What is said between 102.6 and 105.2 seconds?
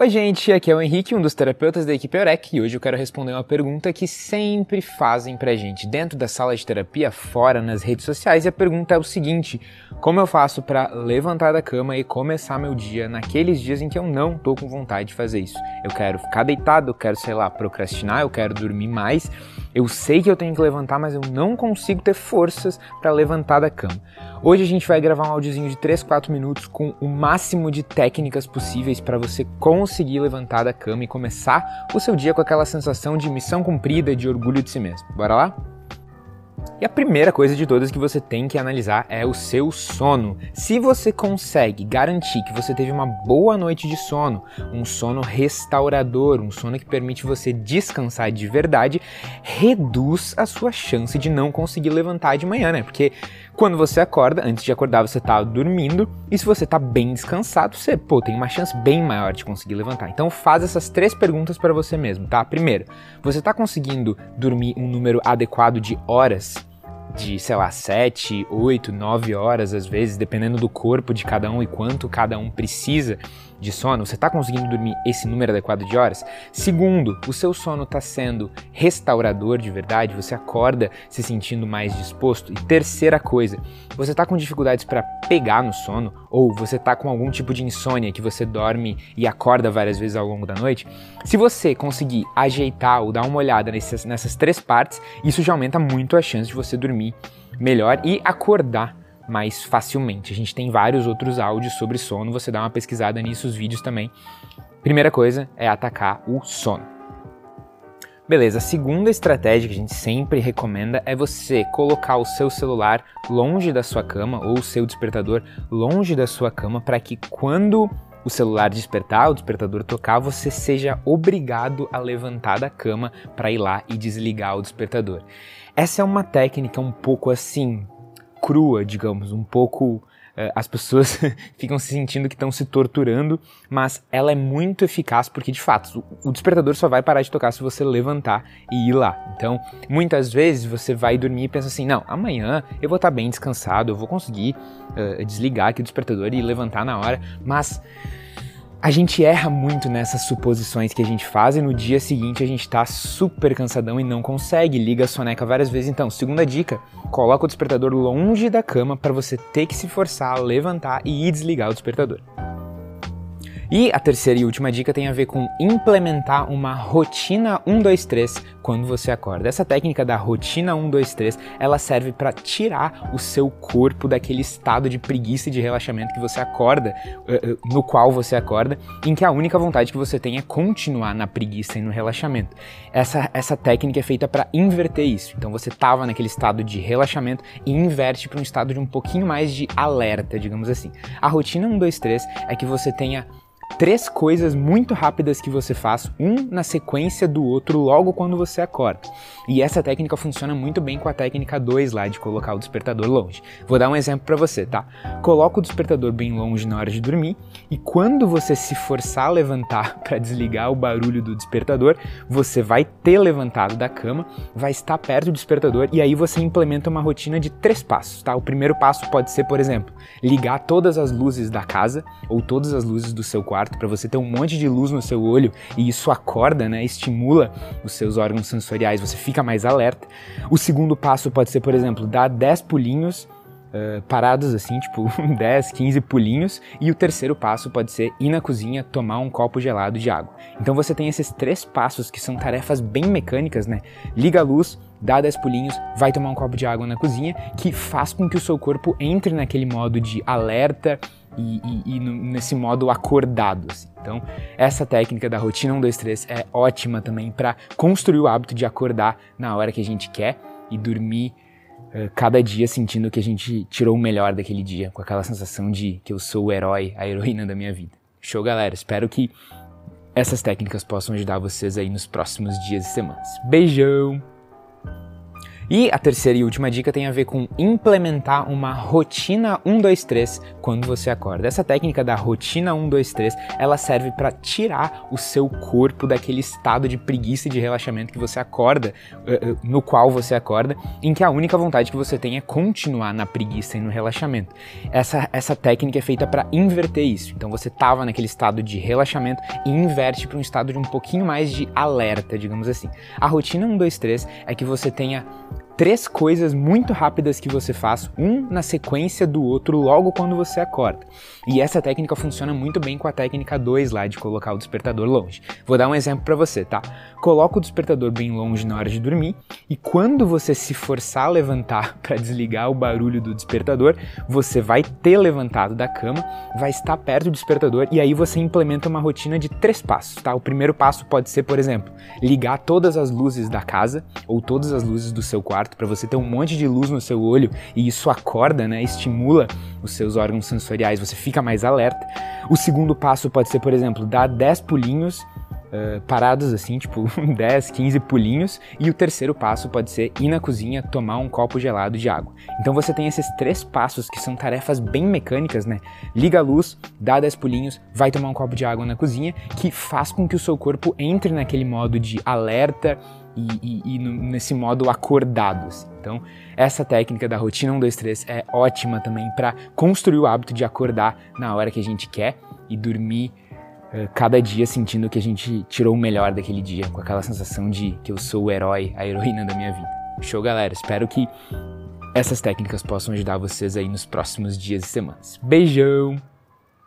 uma pesquisada nisso, os vídeos também. Primeira